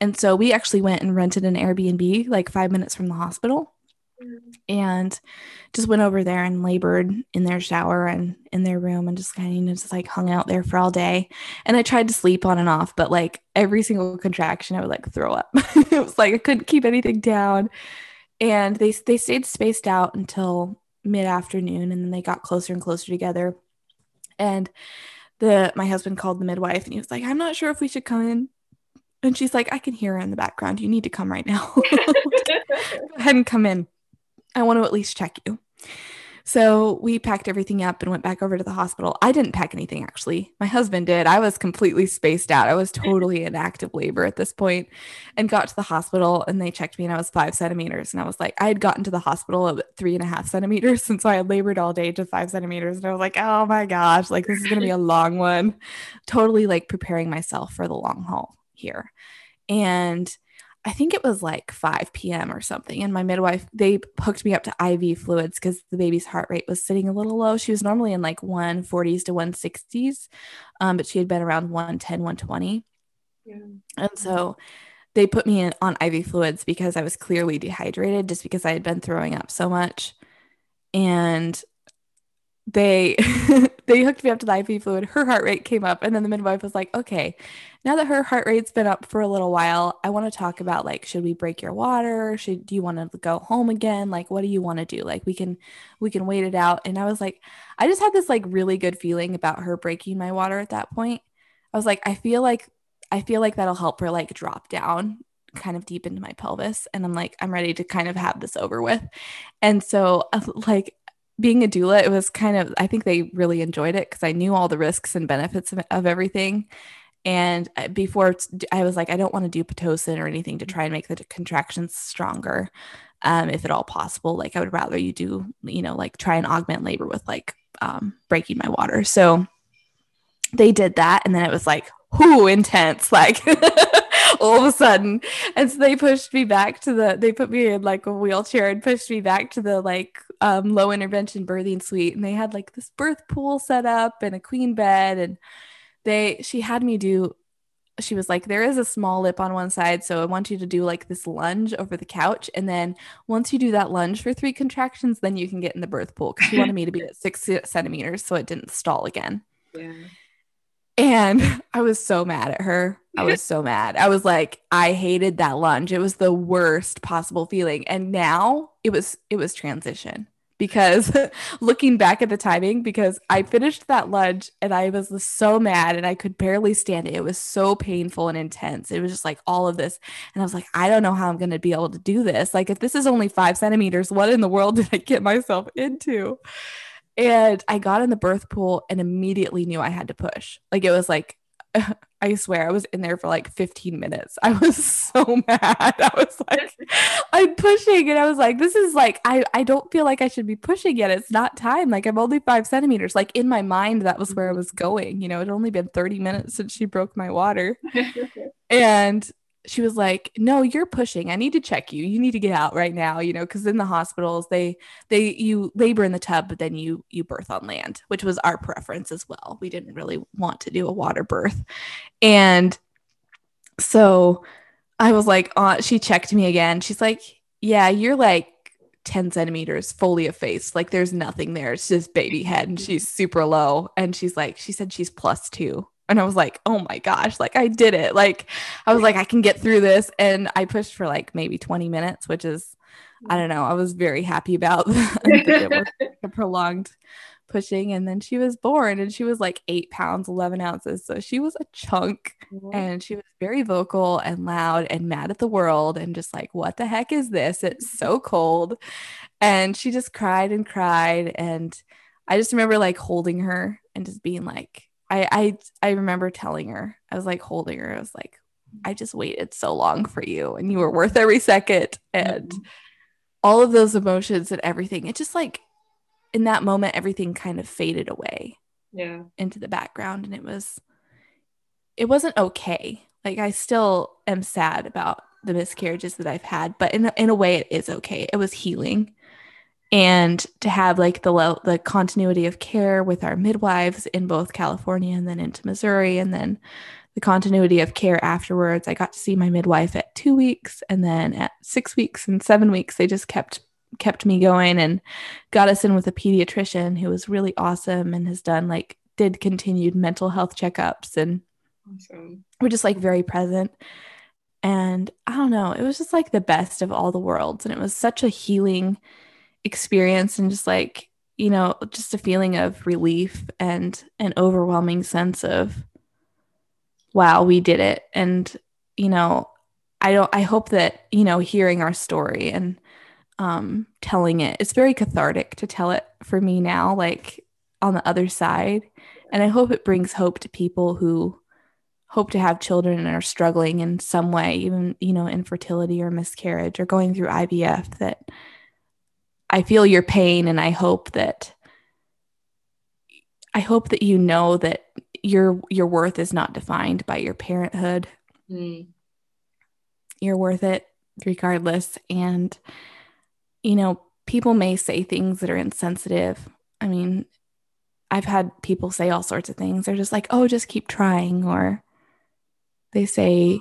[0.00, 3.73] And so we actually went and rented an Airbnb like five minutes from the hospital
[4.68, 5.18] and
[5.72, 9.34] just went over there and labored in their shower and in their room and just
[9.34, 11.28] kind of just like hung out there for all day.
[11.66, 14.90] And I tried to sleep on and off, but like every single contraction, I would
[14.90, 15.50] like throw up.
[15.54, 17.70] it was like I couldn't keep anything down.
[18.40, 22.82] And they they stayed spaced out until mid afternoon, and then they got closer and
[22.82, 23.54] closer together.
[24.38, 24.70] And
[25.38, 27.88] the my husband called the midwife, and he was like, "I'm not sure if we
[27.88, 28.48] should come in."
[29.22, 30.80] And she's like, "I can hear her in the background.
[30.80, 31.72] You need to come right now.
[31.76, 31.82] Go
[33.16, 33.86] ahead and come in."
[34.54, 35.58] I want to at least check you.
[36.46, 39.16] So we packed everything up and went back over to the hospital.
[39.22, 40.52] I didn't pack anything actually.
[40.60, 41.26] My husband did.
[41.26, 42.68] I was completely spaced out.
[42.68, 44.88] I was totally in active labor at this point
[45.38, 48.12] and got to the hospital and they checked me and I was five centimeters.
[48.12, 50.46] And I was like, I had gotten to the hospital at three and a half
[50.46, 52.98] centimeters since I had labored all day to five centimeters.
[52.98, 55.38] And I was like, oh my gosh, like this is going to be a long
[55.38, 55.76] one.
[56.26, 59.10] Totally like preparing myself for the long haul here.
[59.70, 60.30] And
[60.84, 62.52] I think it was like 5 p.m.
[62.52, 63.02] or something.
[63.02, 66.66] And my midwife, they hooked me up to IV fluids because the baby's heart rate
[66.68, 67.56] was sitting a little low.
[67.56, 70.28] She was normally in like 140s to 160s,
[70.80, 72.84] um, but she had been around 110, 120.
[73.46, 73.56] Yeah.
[73.96, 74.56] And so
[75.14, 78.72] they put me in, on IV fluids because I was clearly dehydrated just because I
[78.72, 80.14] had been throwing up so much.
[80.92, 81.60] And
[82.66, 83.16] they
[83.86, 85.04] they hooked me up to the IV fluid.
[85.06, 87.36] Her heart rate came up, and then the midwife was like, "Okay,
[87.84, 90.60] now that her heart rate's been up for a little while, I want to talk
[90.60, 92.36] about like, should we break your water?
[92.38, 94.10] Should do you want to go home again?
[94.10, 95.02] Like, what do you want to do?
[95.02, 95.58] Like, we can
[96.00, 97.40] we can wait it out." And I was like,
[97.78, 100.90] I just had this like really good feeling about her breaking my water at that
[100.92, 101.20] point.
[101.72, 102.68] I was like, I feel like
[103.10, 105.18] I feel like that'll help her like drop down
[105.54, 108.40] kind of deep into my pelvis and I'm like I'm ready to kind of have
[108.40, 109.02] this over with.
[109.62, 110.28] And so
[110.66, 110.94] like
[111.40, 114.32] being a doula, it was kind of, I think they really enjoyed it because I
[114.32, 116.66] knew all the risks and benefits of, of everything.
[117.24, 118.36] And before
[118.70, 121.08] I was like, I don't want to do Pitocin or anything to try and make
[121.08, 122.70] the contractions stronger,
[123.22, 124.36] um, if at all possible.
[124.36, 127.54] Like, I would rather you do, you know, like try and augment labor with like
[127.80, 129.04] um, breaking my water.
[129.04, 129.46] So
[130.52, 131.22] they did that.
[131.24, 133.10] And then it was like, whoo, intense.
[133.10, 133.42] Like,
[134.40, 135.22] all of a sudden.
[135.56, 138.68] And so they pushed me back to the, they put me in like a wheelchair
[138.68, 142.14] and pushed me back to the like um, low intervention birthing suite.
[142.14, 145.16] And they had like this birth pool set up and a queen bed.
[145.16, 145.38] And
[146.04, 147.34] they, she had me do,
[147.98, 150.04] she was like, there is a small lip on one side.
[150.04, 152.50] So I want you to do like this lunge over the couch.
[152.54, 152.94] And then
[153.26, 156.14] once you do that lunge for three contractions, then you can get in the birth
[156.14, 159.40] pool because she wanted me to be at six centimeters so it didn't stall again.
[159.74, 159.94] Yeah.
[160.98, 163.00] And I was so mad at her.
[163.16, 163.96] I was so mad.
[163.96, 165.90] I was like, I hated that lunge.
[165.90, 167.88] It was the worst possible feeling.
[167.88, 170.26] And now it was it was transition
[170.58, 171.14] because
[171.60, 175.96] looking back at the timing, because I finished that lunge and I was so mad
[175.96, 177.14] and I could barely stand it.
[177.14, 178.90] It was so painful and intense.
[178.90, 179.98] It was just like all of this.
[180.34, 182.22] And I was like, I don't know how I'm going to be able to do
[182.22, 182.54] this.
[182.54, 185.68] Like, if this is only five centimeters, what in the world did I get myself
[185.74, 186.38] into?
[187.16, 190.58] And I got in the birth pool and immediately knew I had to push.
[190.72, 191.36] Like it was like
[192.20, 194.38] I swear I was in there for like 15 minutes.
[194.42, 194.76] I was
[195.14, 195.94] so mad.
[195.98, 196.72] I was like,
[197.32, 198.08] I'm pushing.
[198.08, 200.56] And I was like, this is like, I, I don't feel like I should be
[200.56, 201.10] pushing yet.
[201.10, 201.90] It's not time.
[201.90, 203.14] Like I'm only five centimeters.
[203.14, 204.76] Like in my mind, that was where I was mm-hmm.
[204.76, 205.20] going.
[205.20, 207.78] You know, it only been 30 minutes since she broke my water.
[208.70, 209.30] and
[209.66, 211.30] she was like no you're pushing.
[211.30, 212.04] I need to check you.
[212.04, 214.76] You need to get out right now you know because in the hospitals they
[215.08, 218.38] they you labor in the tub but then you you birth on land which was
[218.38, 219.58] our preference as well.
[219.60, 221.62] We didn't really want to do a water birth.
[222.22, 222.78] And
[223.80, 224.44] so
[225.00, 226.80] i was like uh, she checked me again.
[226.80, 227.20] She's like
[227.60, 228.48] yeah you're like
[229.04, 230.74] 10 centimeters fully effaced.
[230.74, 231.74] Like there's nothing there.
[231.74, 233.88] It's just baby head and she's super low.
[233.96, 237.40] And she's like she said she's plus two and I was like, oh my gosh,
[237.40, 238.14] like I did it.
[238.14, 238.46] Like
[238.86, 240.10] I was like, I can get through this.
[240.18, 242.76] And I pushed for like maybe 20 minutes, which is,
[243.28, 245.86] I don't know, I was very happy about the
[246.32, 246.90] prolonged
[247.48, 247.92] pushing.
[247.92, 251.06] And then she was born and she was like eight pounds, 11 ounces.
[251.06, 252.70] So she was a chunk mm-hmm.
[252.72, 256.52] and she was very vocal and loud and mad at the world and just like,
[256.52, 257.64] what the heck is this?
[257.64, 258.76] It's so cold.
[259.40, 261.32] And she just cried and cried.
[261.34, 261.80] And
[262.28, 266.68] I just remember like holding her and just being like, I I I remember telling
[266.70, 268.38] her, I was like holding her, I was like,
[268.84, 271.98] I just waited so long for you and you were worth every second.
[272.12, 272.62] And mm-hmm.
[273.42, 275.60] all of those emotions and everything, it just like
[276.32, 278.58] in that moment, everything kind of faded away.
[278.92, 279.22] Yeah.
[279.38, 280.24] Into the background.
[280.24, 280.80] And it was
[281.96, 283.06] it wasn't okay.
[283.24, 287.34] Like I still am sad about the miscarriages that I've had, but in in a
[287.34, 288.26] way it is okay.
[288.32, 289.13] It was healing
[289.94, 295.16] and to have like the the continuity of care with our midwives in both California
[295.16, 296.58] and then into Missouri and then
[297.14, 298.88] the continuity of care afterwards.
[298.88, 302.42] I got to see my midwife at 2 weeks and then at 6 weeks and
[302.42, 303.60] 7 weeks they just kept
[304.00, 305.00] kept me going and
[305.52, 309.40] got us in with a pediatrician who was really awesome and has done like did
[309.40, 311.42] continued mental health checkups and
[311.88, 312.42] awesome.
[312.60, 313.70] we're just like very present
[314.64, 317.72] and I don't know, it was just like the best of all the worlds and
[317.72, 318.98] it was such a healing
[319.64, 325.42] experience and just like you know just a feeling of relief and an overwhelming sense
[325.42, 325.84] of
[327.12, 328.02] wow we did it.
[328.12, 328.54] And
[328.96, 329.50] you know
[330.00, 332.80] i don't i hope that you know hearing our story and
[333.38, 337.44] um telling it it's very cathartic to tell it for me now like
[337.82, 338.82] on the other side.
[339.32, 341.40] And i hope it brings hope to people who
[342.06, 346.10] hope to have children and are struggling in some way even you know infertility or
[346.10, 348.30] miscarriage or going through ivf that
[349.54, 351.54] I feel your pain and I hope that
[353.54, 354.86] I hope that you know that
[355.22, 358.08] your your worth is not defined by your parenthood.
[358.50, 358.88] Mm.
[360.20, 360.88] You're worth it
[361.24, 362.58] regardless and
[363.62, 366.48] you know, people may say things that are insensitive.
[366.80, 367.24] I mean,
[368.10, 369.86] I've had people say all sorts of things.
[369.86, 371.84] They're just like, "Oh, just keep trying," or
[372.92, 373.60] they say,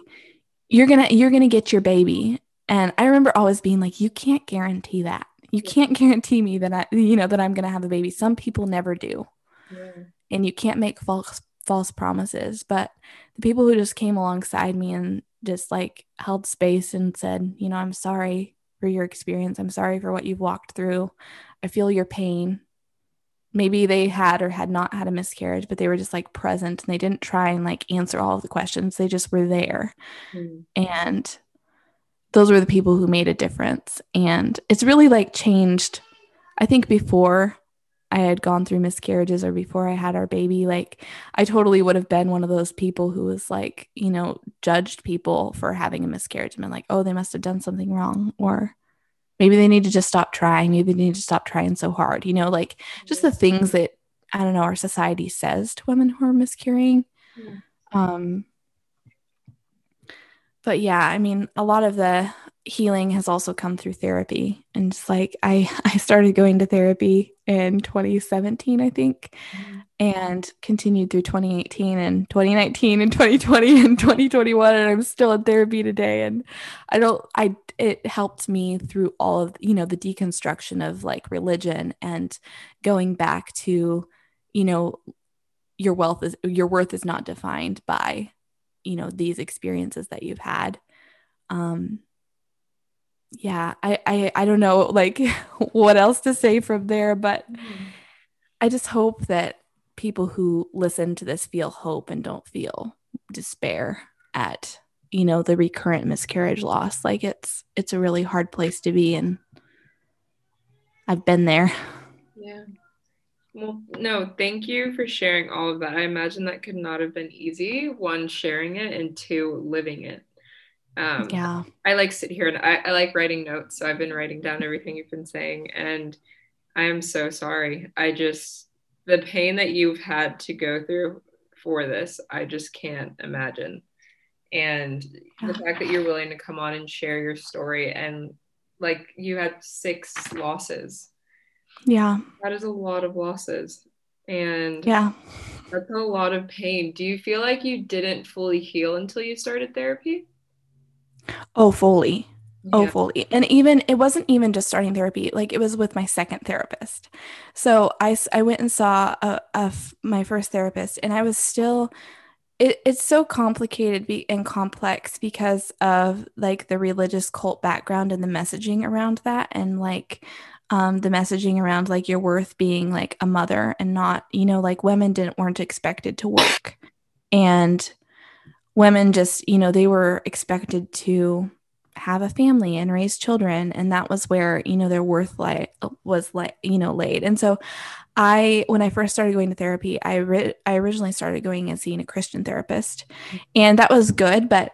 [0.70, 4.02] "You're going to you're going to get your baby." And I remember always being like,
[4.02, 7.64] "You can't guarantee that." You can't guarantee me that I, you know, that I'm going
[7.64, 8.10] to have a baby.
[8.10, 9.28] Some people never do.
[9.72, 9.92] Yeah.
[10.32, 12.92] And you can't make false false promises, but
[13.36, 17.70] the people who just came alongside me and just like held space and said, you
[17.70, 19.60] know, I'm sorry for your experience.
[19.60, 21.10] I'm sorry for what you've walked through.
[21.64, 22.60] I feel your pain.
[23.54, 26.84] Maybe they had or had not had a miscarriage, but they were just like present
[26.84, 28.98] and they didn't try and like answer all of the questions.
[28.98, 29.96] They just were there.
[30.34, 30.66] Mm.
[30.76, 31.38] And
[32.34, 34.02] those were the people who made a difference.
[34.14, 36.02] And it's really like changed.
[36.58, 37.58] I think before
[38.12, 41.96] I had gone through miscarriages or before I had our baby, like I totally would
[41.96, 46.04] have been one of those people who was like, you know, judged people for having
[46.04, 48.34] a miscarriage and been like, oh, they must have done something wrong.
[48.38, 48.76] Or
[49.40, 50.72] maybe they need to just stop trying.
[50.72, 53.92] Maybe they need to stop trying so hard, you know, like just the things that
[54.32, 57.06] I don't know, our society says to women who are miscarrying.
[57.36, 57.56] Yeah.
[57.92, 58.46] Um,
[60.64, 62.34] but yeah, I mean, a lot of the
[62.66, 64.66] healing has also come through therapy.
[64.74, 69.36] And just like I, I started going to therapy in 2017, I think,
[70.00, 74.76] and continued through 2018 and 2019 and 2020 and 2021.
[74.76, 76.24] And I'm still in therapy today.
[76.24, 76.44] And
[76.90, 81.32] I don't, I, it helped me through all of, you know, the deconstruction of like
[81.32, 82.38] religion and
[82.84, 84.08] going back to,
[84.54, 85.00] you know,
[85.78, 88.32] your wealth is, your worth is not defined by
[88.84, 90.80] you know these experiences that you've had.
[91.50, 92.00] Um
[93.40, 95.18] yeah i i, I don't know like
[95.72, 97.86] what else to say from there but mm-hmm.
[98.62, 99.56] i just hope that
[99.96, 102.96] people who listen to this feel hope and don't feel
[103.32, 104.80] despair at
[105.12, 107.06] you know the recurrent miscarriage loss.
[107.06, 109.38] Like it's it's a really hard place to be and
[111.08, 111.72] i've been there.
[112.36, 112.64] Yeah
[113.54, 115.96] Well, no, thank you for sharing all of that.
[115.96, 117.88] I imagine that could not have been easy.
[117.88, 120.26] One, sharing it, and two, living it.
[120.98, 121.64] Um, yeah.
[121.86, 123.78] I like sit here and I, I like writing notes.
[123.78, 125.72] So I've been writing down everything you've been saying.
[125.72, 126.18] And
[126.76, 127.92] I am so sorry.
[127.96, 128.68] I just,
[129.06, 131.22] the pain that you've had to go through
[131.62, 133.84] for this, I just can't imagine.
[134.52, 135.04] And
[135.46, 138.34] the fact that you're willing to come on and share your story and
[138.80, 141.10] like you had six losses.
[141.86, 142.20] Yeah.
[142.42, 143.88] That is a lot of losses.
[144.28, 145.12] And yeah,
[145.70, 146.94] that's a lot of pain.
[146.94, 150.28] Do you feel like you didn't fully heal until you started therapy?
[151.56, 152.28] Oh, fully.
[152.72, 153.28] Oh, fully.
[153.30, 157.10] And even it wasn't even just starting therapy, like it was with my second therapist.
[157.54, 161.92] So I, I went and saw a, a, my first therapist, and I was still,
[162.60, 168.24] it, it's so complicated be, and complex because of like the religious cult background and
[168.24, 170.26] the messaging around that, and like
[170.74, 174.60] um, the messaging around like your worth being like a mother and not, you know,
[174.60, 176.80] like women didn't weren't expected to work.
[177.32, 177.94] And
[178.74, 181.52] women just, you know, they were expected to
[181.96, 185.76] have a family and raise children and that was where you know their worth like
[186.04, 187.24] was like you know laid.
[187.24, 187.60] And so
[188.18, 191.80] i when i first started going to therapy i re- i originally started going and
[191.80, 193.06] seeing a christian therapist.
[193.54, 194.74] And that was good but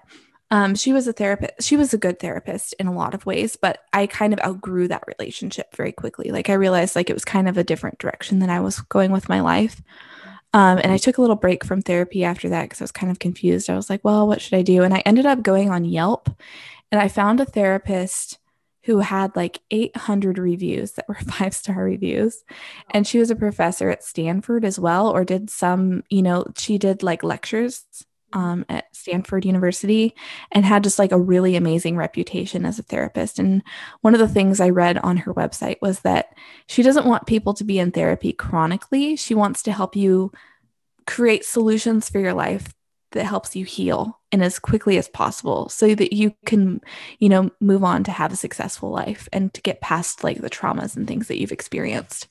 [0.51, 3.55] um, she was a therapist she was a good therapist in a lot of ways
[3.55, 7.25] but i kind of outgrew that relationship very quickly like i realized like it was
[7.25, 9.81] kind of a different direction than i was going with my life
[10.53, 13.11] um, and I took a little break from therapy after that because I was kind
[13.11, 13.69] of confused.
[13.69, 14.81] I was like, well, what should I do?
[14.81, 16.27] And I ended up going on Yelp
[16.91, 18.39] and I found a therapist
[18.83, 22.43] who had like 800 reviews that were five star reviews.
[22.89, 26.77] And she was a professor at Stanford as well, or did some, you know, she
[26.77, 27.85] did like lectures
[28.33, 30.13] um, at Stanford University
[30.51, 33.39] and had just like a really amazing reputation as a therapist.
[33.39, 33.63] And
[34.01, 36.37] one of the things I read on her website was that
[36.67, 39.15] she doesn't want people to be in therapy chronically.
[39.15, 40.31] She wants to help you
[41.07, 42.73] create solutions for your life
[43.11, 46.79] that helps you heal and as quickly as possible so that you can
[47.17, 50.49] you know move on to have a successful life and to get past like the
[50.49, 52.27] traumas and things that you've experienced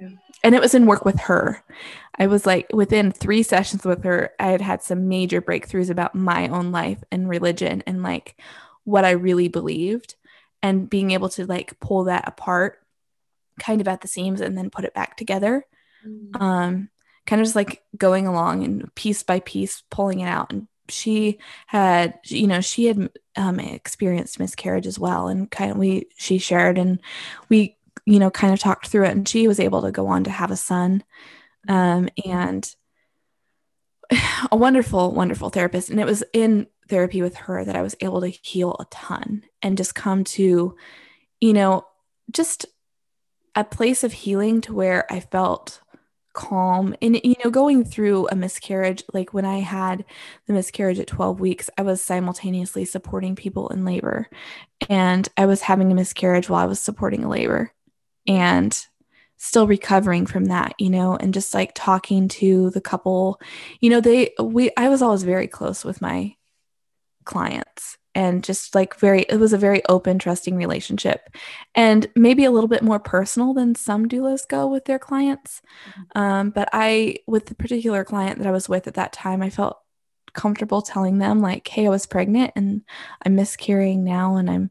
[0.00, 0.08] yeah.
[0.42, 1.62] and it was in work with her
[2.18, 6.14] i was like within three sessions with her i had had some major breakthroughs about
[6.14, 8.36] my own life and religion and like
[8.84, 10.14] what i really believed.
[10.62, 12.80] And being able to like pull that apart
[13.60, 15.64] kind of at the seams and then put it back together.
[16.06, 16.40] Mm.
[16.40, 16.88] um
[17.26, 20.52] kind of just like going along and piece by piece pulling it out.
[20.52, 25.76] And she had you know she had um, experienced miscarriage as well and kind of
[25.76, 27.00] we she shared and
[27.48, 30.22] we you know kind of talked through it and she was able to go on
[30.24, 31.02] to have a son
[31.68, 32.74] um, and
[34.52, 35.90] a wonderful wonderful therapist.
[35.90, 39.42] And it was in therapy with her that i was able to heal a ton
[39.62, 40.76] and just come to
[41.40, 41.84] you know
[42.30, 42.66] just
[43.54, 45.80] a place of healing to where i felt
[46.32, 46.94] calm.
[47.00, 50.04] And you know going through a miscarriage like when i had
[50.46, 54.28] the miscarriage at 12 weeks i was simultaneously supporting people in labor.
[54.88, 57.72] And i was having a miscarriage while i was supporting labor.
[58.28, 58.76] And
[59.36, 63.40] still recovering from that you know and just like talking to the couple
[63.80, 66.34] you know they we i was always very close with my
[67.24, 71.28] clients and just like very it was a very open trusting relationship
[71.74, 76.18] and maybe a little bit more personal than some doulas go with their clients mm-hmm.
[76.18, 79.50] um, but i with the particular client that i was with at that time i
[79.50, 79.78] felt
[80.32, 82.82] comfortable telling them like hey i was pregnant and
[83.24, 84.70] i'm miscarrying now and i'm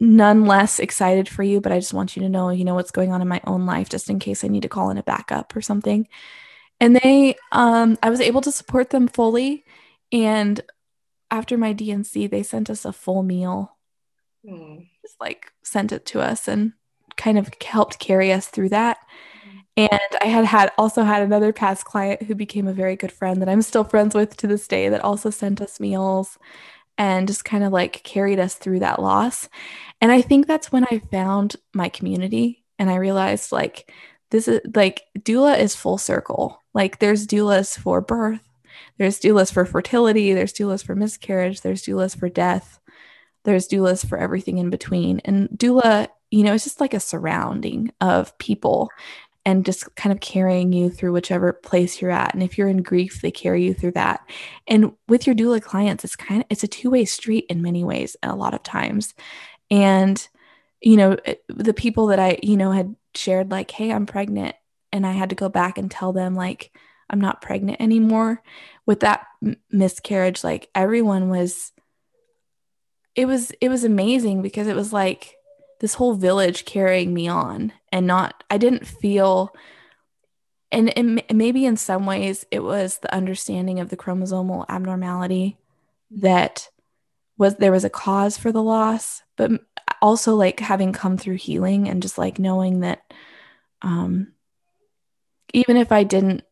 [0.00, 2.90] none less excited for you but i just want you to know you know what's
[2.92, 5.02] going on in my own life just in case i need to call in a
[5.02, 6.06] backup or something
[6.80, 9.64] and they um, i was able to support them fully
[10.12, 10.62] and
[11.30, 13.76] after my D&C, they sent us a full meal.
[14.44, 14.88] Mm.
[15.02, 16.72] Just like sent it to us and
[17.16, 18.98] kind of helped carry us through that.
[19.76, 23.40] And I had had also had another past client who became a very good friend
[23.40, 26.36] that I'm still friends with to this day that also sent us meals
[26.98, 29.48] and just kind of like carried us through that loss.
[30.00, 33.92] And I think that's when I found my community and I realized like
[34.30, 36.62] this is like doula is full circle.
[36.74, 38.42] Like there's doulas for birth,
[38.98, 42.78] there's doulas for fertility, there's doulas for miscarriage, there's doulas for death,
[43.44, 45.20] there's doulas for everything in between.
[45.24, 48.90] And doula, you know, it's just like a surrounding of people
[49.48, 52.34] and just kind of carrying you through whichever place you're at.
[52.34, 54.20] And if you're in grief, they carry you through that.
[54.66, 58.14] And with your doula clients, it's kind of it's a two-way street in many ways
[58.22, 59.14] a lot of times.
[59.70, 60.28] And
[60.82, 64.54] you know, eh, the people that I, you know, had shared like, "Hey, I'm pregnant."
[64.92, 66.70] And I had to go back and tell them like,
[67.08, 68.42] I'm not pregnant anymore.
[68.84, 71.72] With that m- miscarriage, like everyone was,
[73.14, 75.37] it was, it was amazing because it was like
[75.80, 79.54] this whole village carrying me on and not, I didn't feel
[80.70, 85.56] and it, maybe in some ways it was the understanding of the chromosomal abnormality
[86.10, 86.68] that
[87.36, 89.50] was there was a cause for the loss but
[90.02, 93.02] also like having come through healing and just like knowing that
[93.82, 94.32] um
[95.54, 96.42] even if i didn't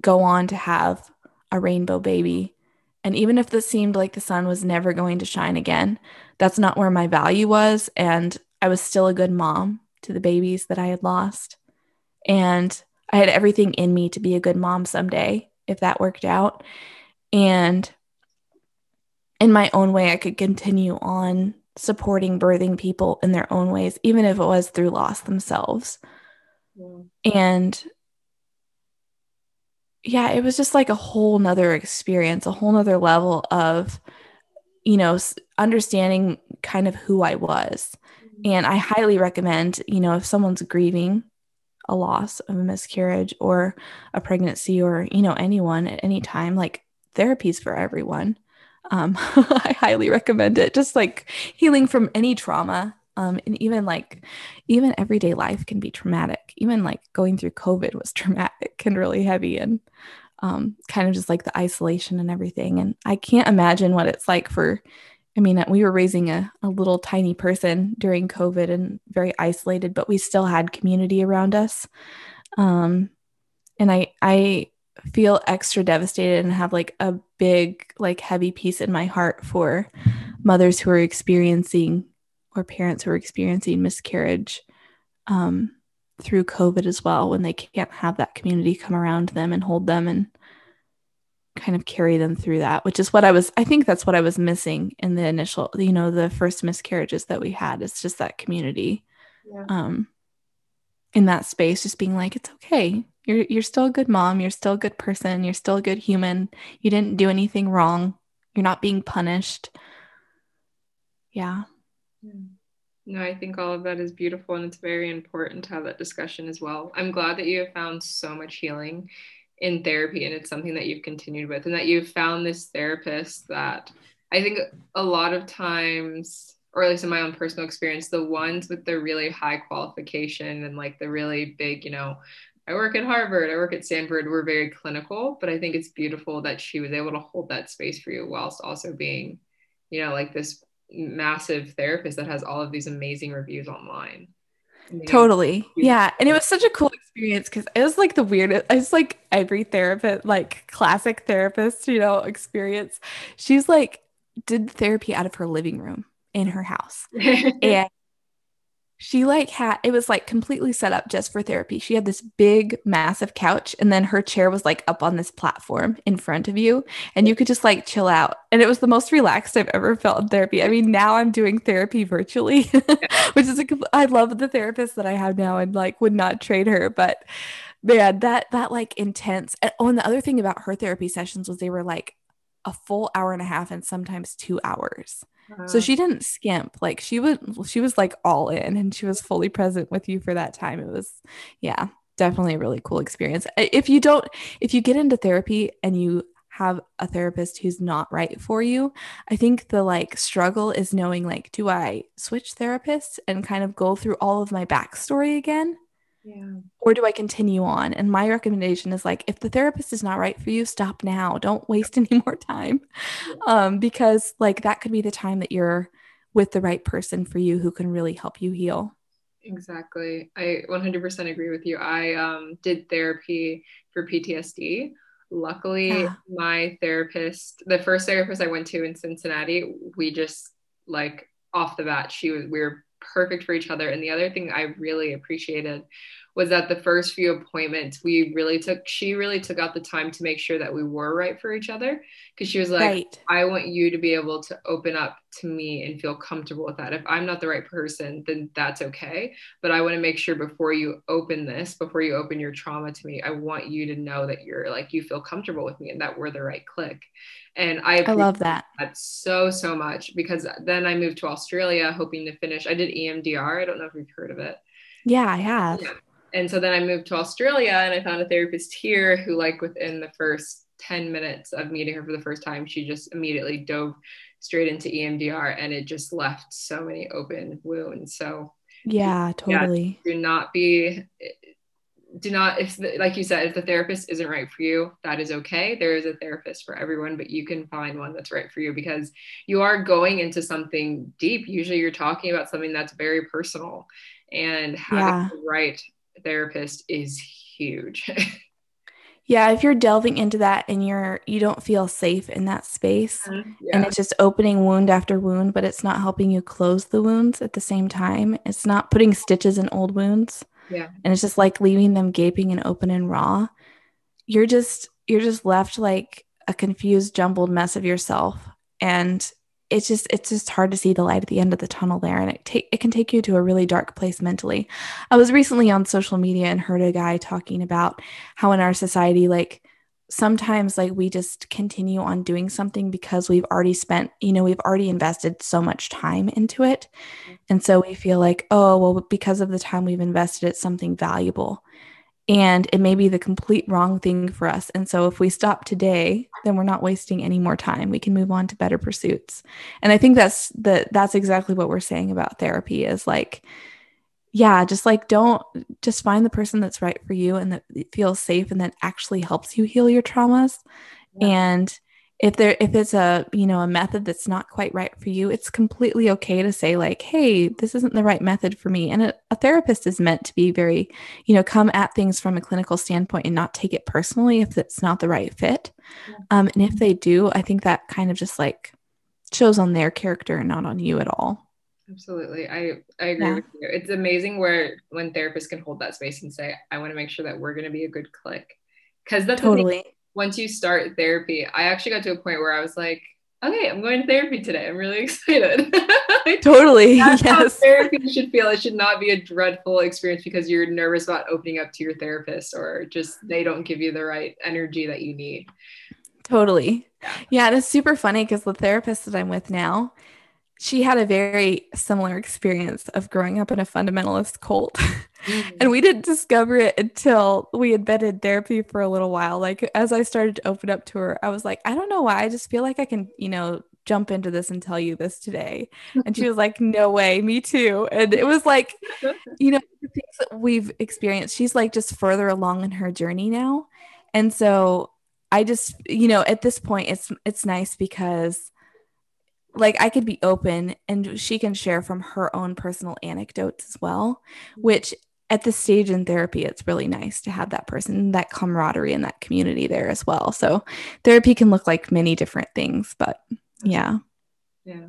[0.00, 1.10] go on to have
[1.52, 2.54] a rainbow baby
[3.02, 5.98] and even if this seemed like the sun was never going to shine again
[6.38, 10.20] that's not where my value was and i was still a good mom to the
[10.20, 11.56] babies that i had lost
[12.26, 16.24] and I had everything in me to be a good mom someday if that worked
[16.24, 16.62] out.
[17.32, 17.88] And
[19.40, 23.98] in my own way, I could continue on supporting birthing people in their own ways,
[24.02, 25.98] even if it was through loss themselves.
[26.76, 27.32] Yeah.
[27.34, 27.84] And
[30.02, 34.00] yeah, it was just like a whole nother experience, a whole nother level of,
[34.84, 35.18] you know,
[35.58, 37.96] understanding kind of who I was.
[38.24, 38.50] Mm-hmm.
[38.50, 41.24] And I highly recommend, you know, if someone's grieving
[41.88, 43.74] a loss of a miscarriage or
[44.12, 46.82] a pregnancy or you know anyone at any time like
[47.14, 48.38] therapies for everyone
[48.90, 54.24] um, i highly recommend it just like healing from any trauma um, and even like
[54.66, 59.22] even everyday life can be traumatic even like going through covid was traumatic and really
[59.24, 59.80] heavy and
[60.40, 64.28] um, kind of just like the isolation and everything and i can't imagine what it's
[64.28, 64.82] like for
[65.36, 69.92] I mean, we were raising a, a little tiny person during COVID and very isolated,
[69.92, 71.88] but we still had community around us.
[72.56, 73.10] Um,
[73.78, 74.70] and I, I
[75.12, 79.90] feel extra devastated and have like a big, like heavy piece in my heart for
[80.44, 82.04] mothers who are experiencing
[82.54, 84.62] or parents who are experiencing miscarriage
[85.26, 85.72] um,
[86.22, 89.86] through COVID as well, when they can't have that community come around them and hold
[89.86, 90.26] them and
[91.56, 94.16] kind of carry them through that, which is what I was, I think that's what
[94.16, 97.82] I was missing in the initial, you know, the first miscarriages that we had.
[97.82, 99.04] It's just that community
[99.44, 99.64] yeah.
[99.68, 100.08] um,
[101.12, 103.04] in that space, just being like, it's okay.
[103.24, 104.40] You're, you're still a good mom.
[104.40, 105.44] You're still a good person.
[105.44, 106.48] You're still a good human.
[106.80, 108.14] You didn't do anything wrong.
[108.54, 109.70] You're not being punished.
[111.32, 111.64] Yeah.
[113.06, 115.98] No, I think all of that is beautiful and it's very important to have that
[115.98, 116.90] discussion as well.
[116.96, 119.10] I'm glad that you have found so much healing
[119.58, 123.48] in therapy and it's something that you've continued with and that you've found this therapist
[123.48, 123.90] that
[124.32, 124.58] I think
[124.94, 128.84] a lot of times or at least in my own personal experience the ones with
[128.84, 132.16] the really high qualification and like the really big you know
[132.66, 135.90] I work at Harvard I work at Stanford we're very clinical but I think it's
[135.90, 139.38] beautiful that she was able to hold that space for you whilst also being
[139.90, 140.64] you know like this
[140.96, 144.28] massive therapist that has all of these amazing reviews online
[145.06, 145.66] Totally.
[145.76, 146.10] Yeah.
[146.18, 149.18] And it was such a cool experience because it was like the weirdest, it's like
[149.32, 153.00] every therapist, like classic therapist, you know, experience.
[153.36, 154.00] She's like,
[154.46, 157.06] did therapy out of her living room in her house.
[157.20, 157.88] and
[158.96, 161.78] she like had it was like completely set up just for therapy.
[161.78, 165.30] She had this big massive couch and then her chair was like up on this
[165.30, 168.36] platform in front of you and you could just like chill out.
[168.52, 170.62] And it was the most relaxed I've ever felt in therapy.
[170.62, 172.62] I mean, now I'm doing therapy virtually,
[173.32, 176.40] which is a, I love the therapist that I have now and like would not
[176.40, 177.24] trade her, but
[177.82, 179.56] man, that that like intense.
[179.60, 182.14] And, oh, and the other thing about her therapy sessions was they were like
[182.64, 185.24] a full hour and a half and sometimes 2 hours.
[185.66, 186.76] So she didn't skimp.
[186.80, 190.20] Like she was she was like all in and she was fully present with you
[190.20, 190.80] for that time.
[190.80, 191.12] It was
[191.60, 193.46] yeah, definitely a really cool experience.
[193.56, 194.26] If you don't
[194.60, 198.92] if you get into therapy and you have a therapist who's not right for you,
[199.28, 203.74] I think the like struggle is knowing like do I switch therapists and kind of
[203.74, 205.76] go through all of my backstory again?
[206.24, 206.60] Yeah.
[206.80, 207.92] Or do I continue on?
[207.92, 211.36] And my recommendation is like, if the therapist is not right for you, stop now.
[211.38, 212.80] Don't waste any more time.
[213.46, 215.90] Um, because like that could be the time that you're
[216.32, 218.96] with the right person for you who can really help you heal.
[219.42, 220.30] Exactly.
[220.36, 221.76] I 100% agree with you.
[221.76, 224.92] I um, did therapy for PTSD.
[225.30, 226.14] Luckily, yeah.
[226.28, 230.50] my therapist, the first therapist I went to in Cincinnati, we just
[230.86, 233.88] like off the bat, she was, we were perfect for each other.
[233.88, 235.82] And the other thing I really appreciated
[236.34, 240.10] was that the first few appointments we really took she really took out the time
[240.10, 242.02] to make sure that we were right for each other
[242.34, 243.20] because she was like right.
[243.28, 246.76] i want you to be able to open up to me and feel comfortable with
[246.76, 250.18] that if i'm not the right person then that's okay but i want to make
[250.18, 253.86] sure before you open this before you open your trauma to me i want you
[253.86, 256.66] to know that you're like you feel comfortable with me and that we're the right
[256.66, 257.02] click
[257.56, 258.64] and I, I love that.
[258.80, 262.66] that so so much because then I moved to Australia hoping to finish.
[262.66, 263.62] I did EMDR.
[263.62, 264.56] I don't know if you've heard of it.
[265.04, 265.82] Yeah, I have.
[265.82, 265.90] Yeah.
[266.34, 269.62] And so then I moved to Australia and I found a therapist here who, like,
[269.62, 273.58] within the first 10 minutes of meeting her for the first time, she just immediately
[273.58, 273.94] dove
[274.40, 278.16] straight into EMDR and it just left so many open wounds.
[278.16, 278.52] So,
[278.84, 280.00] yeah, totally.
[280.04, 281.04] Yeah, do not be
[282.20, 285.18] do not if the, like you said if the therapist isn't right for you that
[285.18, 288.52] is okay there is a therapist for everyone but you can find one that's right
[288.52, 289.10] for you because
[289.46, 293.86] you are going into something deep usually you're talking about something that's very personal
[294.32, 295.28] and having yeah.
[295.32, 295.82] the right
[296.22, 298.10] therapist is huge
[299.26, 303.22] yeah if you're delving into that and you're you don't feel safe in that space
[303.26, 303.50] mm-hmm.
[303.60, 303.76] yeah.
[303.76, 307.42] and it's just opening wound after wound but it's not helping you close the wounds
[307.42, 310.88] at the same time it's not putting stitches in old wounds yeah.
[311.04, 313.48] And it's just like leaving them gaping and open and raw.
[314.26, 318.48] You're just you're just left like a confused jumbled mess of yourself
[318.80, 319.30] and
[319.70, 321.98] it's just it's just hard to see the light at the end of the tunnel
[321.98, 324.68] there and it take it can take you to a really dark place mentally.
[325.10, 328.00] I was recently on social media and heard a guy talking about
[328.34, 329.62] how in our society like
[330.10, 334.60] sometimes like we just continue on doing something because we've already spent you know we've
[334.60, 336.88] already invested so much time into it.
[337.24, 337.34] Mm-hmm.
[337.48, 340.94] And so we feel like oh well because of the time we've invested it's something
[340.96, 341.64] valuable
[342.28, 345.64] and it may be the complete wrong thing for us and so if we stop
[345.64, 349.42] today then we're not wasting any more time we can move on to better pursuits
[349.82, 353.42] and i think that's the that's exactly what we're saying about therapy is like
[354.34, 355.44] yeah, just like don't
[355.80, 357.62] just find the person that's right for you and that
[357.92, 360.58] feels safe and that actually helps you heal your traumas.
[361.20, 361.28] Yeah.
[361.28, 361.80] And
[362.20, 365.30] if there if it's a you know a method that's not quite right for you,
[365.30, 368.90] it's completely okay to say like, hey, this isn't the right method for me.
[368.90, 370.88] And a, a therapist is meant to be very,
[371.26, 374.56] you know, come at things from a clinical standpoint and not take it personally if
[374.56, 375.72] it's not the right fit.
[376.30, 378.72] Um, and if they do, I think that kind of just like
[379.32, 381.50] shows on their character and not on you at all.
[381.90, 382.48] Absolutely.
[382.48, 383.34] I, I agree yeah.
[383.34, 383.68] with you.
[383.70, 387.10] It's amazing where when therapists can hold that space and say, I want to make
[387.10, 388.58] sure that we're going to be a good click.
[389.04, 389.84] Because that's totally
[390.14, 393.02] once you start therapy, I actually got to a point where I was like,
[393.44, 394.68] okay, I'm going to therapy today.
[394.68, 395.74] I'm really excited.
[396.42, 396.98] totally.
[396.98, 397.58] That's yes.
[397.58, 398.48] therapy should feel.
[398.48, 401.94] It should not be a dreadful experience because you're nervous about opening up to your
[401.94, 405.48] therapist or just they don't give you the right energy that you need.
[406.22, 406.88] Totally.
[407.02, 409.92] Yeah, yeah and it's super funny because the therapist that I'm with now,
[410.64, 414.72] she had a very similar experience of growing up in a fundamentalist cult.
[414.72, 415.56] Mm-hmm.
[415.60, 419.38] and we didn't discover it until we had been in therapy for a little while.
[419.38, 422.00] Like, as I started to open up to her, I was like, I don't know
[422.00, 422.22] why.
[422.22, 425.18] I just feel like I can, you know, jump into this and tell you this
[425.18, 425.68] today.
[426.06, 427.86] And she was like, No way, me too.
[427.92, 428.74] And it was like,
[429.38, 433.28] you know, the things that we've experienced, she's like just further along in her journey
[433.28, 433.66] now.
[434.14, 434.92] And so
[435.30, 438.50] I just, you know, at this point, it's it's nice because
[439.54, 443.80] like I could be open and she can share from her own personal anecdotes as
[443.80, 444.62] well, mm-hmm.
[444.62, 444.94] which
[445.30, 449.04] at this stage in therapy, it's really nice to have that person, that camaraderie and
[449.04, 450.32] that community there as well.
[450.32, 450.64] So
[451.02, 453.20] therapy can look like many different things, but
[453.62, 453.98] yeah.
[454.64, 454.88] Yeah.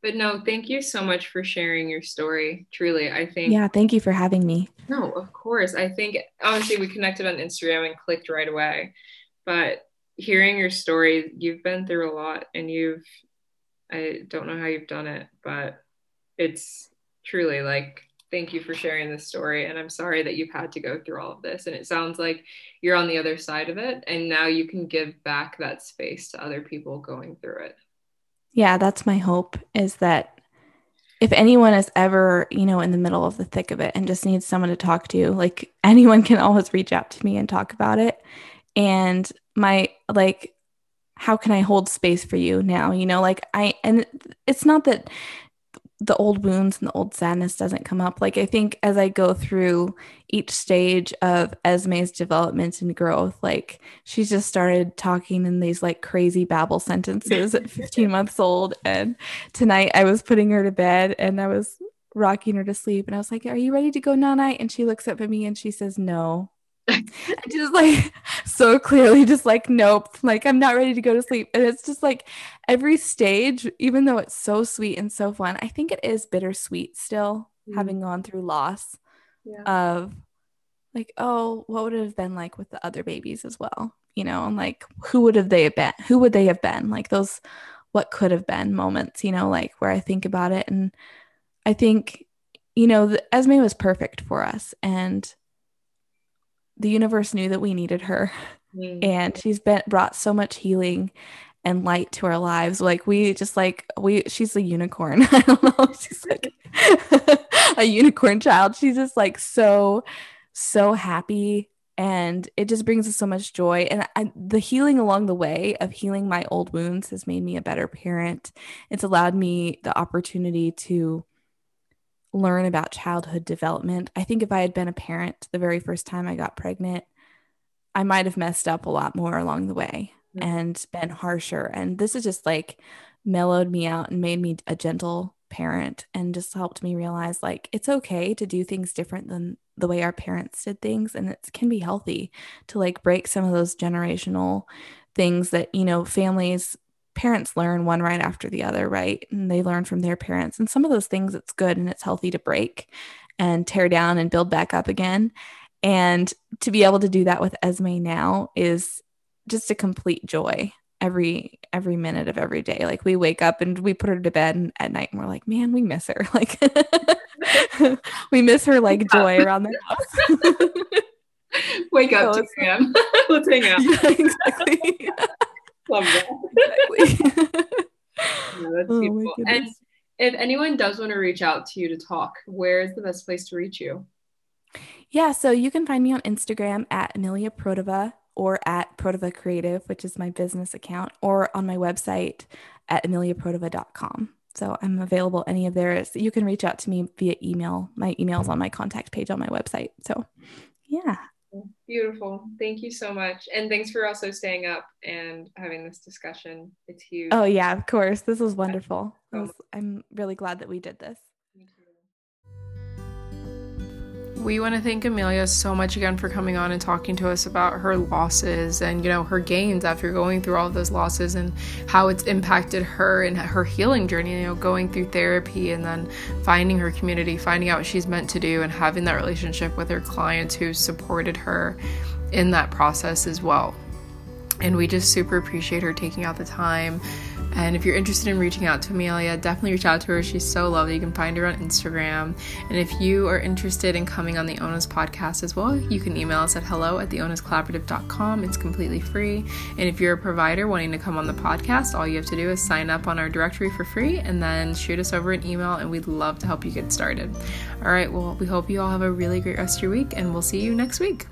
[0.00, 2.68] But no, thank you so much for sharing your story.
[2.72, 3.52] Truly, I think.
[3.52, 4.68] Yeah, thank you for having me.
[4.88, 5.74] No, of course.
[5.74, 8.94] I think obviously we connected on Instagram and clicked right away.
[9.44, 9.82] But
[10.14, 13.04] hearing your story, you've been through a lot and you've
[13.90, 15.82] I don't know how you've done it, but
[16.36, 16.88] it's
[17.24, 20.80] truly like thank you for sharing this story and i'm sorry that you've had to
[20.80, 22.44] go through all of this and it sounds like
[22.80, 26.30] you're on the other side of it and now you can give back that space
[26.30, 27.76] to other people going through it.
[28.52, 30.40] Yeah that's my hope is that
[31.20, 34.06] if anyone is ever you know in the middle of the thick of it and
[34.06, 37.48] just needs someone to talk to like anyone can always reach out to me and
[37.48, 38.22] talk about it.
[38.76, 40.54] And my like
[41.18, 42.92] how can I hold space for you now?
[42.92, 44.06] You know, like I, and
[44.46, 45.10] it's not that
[46.00, 48.20] the old wounds and the old sadness doesn't come up.
[48.20, 49.96] Like I think as I go through
[50.28, 56.00] each stage of Esme's development and growth, like she's just started talking in these like
[56.00, 58.74] crazy babble sentences at 15 months old.
[58.84, 59.16] And
[59.52, 61.78] tonight I was putting her to bed and I was
[62.14, 64.58] rocking her to sleep and I was like, Are you ready to go night?
[64.60, 66.50] And she looks up at me and she says, No
[67.50, 68.12] just like
[68.46, 71.50] so clearly just like nope like i'm not ready to go to sleep.
[71.52, 72.26] And it's just like
[72.66, 76.96] every stage even though it's so sweet and so fun i think it is bittersweet
[76.96, 77.74] still mm.
[77.76, 78.96] having gone through loss
[79.44, 79.62] yeah.
[79.62, 80.14] of
[80.94, 84.24] like oh what would it have been like with the other babies as well you
[84.24, 84.44] know?
[84.46, 86.90] And like who would have they have been who would they have been?
[86.90, 87.40] Like those
[87.92, 90.68] what could have been moments you know like where i think about it.
[90.68, 90.92] And
[91.64, 92.26] i think
[92.74, 94.74] you know the, esme was perfect for us.
[94.82, 95.32] And
[96.78, 98.32] the universe knew that we needed her.
[98.76, 99.02] Mm.
[99.02, 101.10] and she's been brought so much healing
[101.64, 102.80] and light to our lives.
[102.80, 105.22] Like we just like we she's a unicorn.
[105.32, 105.92] I don't know.
[105.98, 106.52] She's like
[107.76, 108.76] a unicorn child.
[108.76, 110.04] She's just like so
[110.52, 111.70] so happy.
[111.96, 113.88] And it just brings us so much joy.
[113.90, 117.56] And I, the healing along the way of healing my old wounds has made me
[117.56, 118.52] a better parent.
[118.88, 121.24] It's allowed me the opportunity to
[122.32, 124.10] learn about childhood development.
[124.14, 127.04] I think if I had been a parent the very first time I got pregnant,
[127.94, 130.48] I might have messed up a lot more along the way mm-hmm.
[130.48, 131.64] and been harsher.
[131.64, 132.78] And this is just like
[133.24, 137.68] mellowed me out and made me a gentle parent and just helped me realize like
[137.72, 141.48] it's okay to do things different than the way our parents did things and it
[141.52, 142.30] can be healthy
[142.66, 144.64] to like break some of those generational
[145.14, 146.76] things that you know families
[147.18, 149.26] parents learn one right after the other right?
[149.32, 150.60] And they learn from their parents.
[150.60, 152.88] And some of those things it's good and it's healthy to break
[153.40, 155.32] and tear down and build back up again.
[155.82, 159.02] And to be able to do that with esme now is
[159.48, 162.84] just a complete joy every every minute of every day.
[162.84, 165.48] Like we wake up and we put her to bed at night and we're like
[165.48, 166.24] man we miss her.
[166.34, 166.60] Like
[168.30, 171.02] we miss her like joy around the house.
[171.90, 172.94] Wake up so 2 a.m
[173.28, 173.82] let's hang out.
[173.82, 175.10] Yeah, exactly
[175.88, 176.28] love that
[176.98, 177.34] exactly.
[178.62, 179.68] yeah, that's oh, beautiful and
[180.18, 183.24] if anyone does want to reach out to you to talk where is the best
[183.24, 184.04] place to reach you
[185.10, 189.82] yeah so you can find me on instagram at amelia protiva or at Protiva Creative,
[189.88, 192.46] which is my business account, or on my website
[192.88, 194.28] at ameliaprotiva.com.
[194.54, 196.12] So I'm available any of theirs.
[196.14, 197.90] You can reach out to me via email.
[197.96, 199.90] My email is on my contact page on my website.
[200.06, 200.24] So
[200.86, 201.16] yeah.
[201.88, 202.44] Beautiful.
[202.58, 203.48] Thank you so much.
[203.54, 206.70] And thanks for also staying up and having this discussion.
[206.86, 207.30] It's huge.
[207.32, 208.20] Oh, yeah, of course.
[208.20, 209.16] This was wonderful.
[209.32, 211.18] Oh was, I'm really glad that we did this.
[214.42, 217.46] We want to thank Amelia so much again for coming on and talking to us
[217.46, 221.52] about her losses and you know her gains after going through all those losses and
[221.88, 226.08] how it's impacted her and her healing journey, you know, going through therapy and then
[226.44, 229.90] finding her community, finding out what she's meant to do and having that relationship with
[229.90, 231.76] her clients who supported her
[232.30, 233.74] in that process as well.
[234.60, 237.00] And we just super appreciate her taking out the time
[237.54, 240.22] and if you're interested in reaching out to Amelia, definitely reach out to her.
[240.22, 240.94] She's so lovely.
[240.94, 242.38] You can find her on Instagram.
[242.68, 246.16] And if you are interested in coming on the Onas podcast as well, you can
[246.16, 248.44] email us at hello at theonascollaborative.com.
[248.44, 249.44] It's completely free.
[249.70, 252.36] And if you're a provider wanting to come on the podcast, all you have to
[252.36, 255.46] do is sign up on our directory for free and then shoot us over an
[255.46, 257.34] email, and we'd love to help you get started.
[257.84, 260.12] All right, well, we hope you all have a really great rest of your week,
[260.16, 261.26] and we'll see you next week.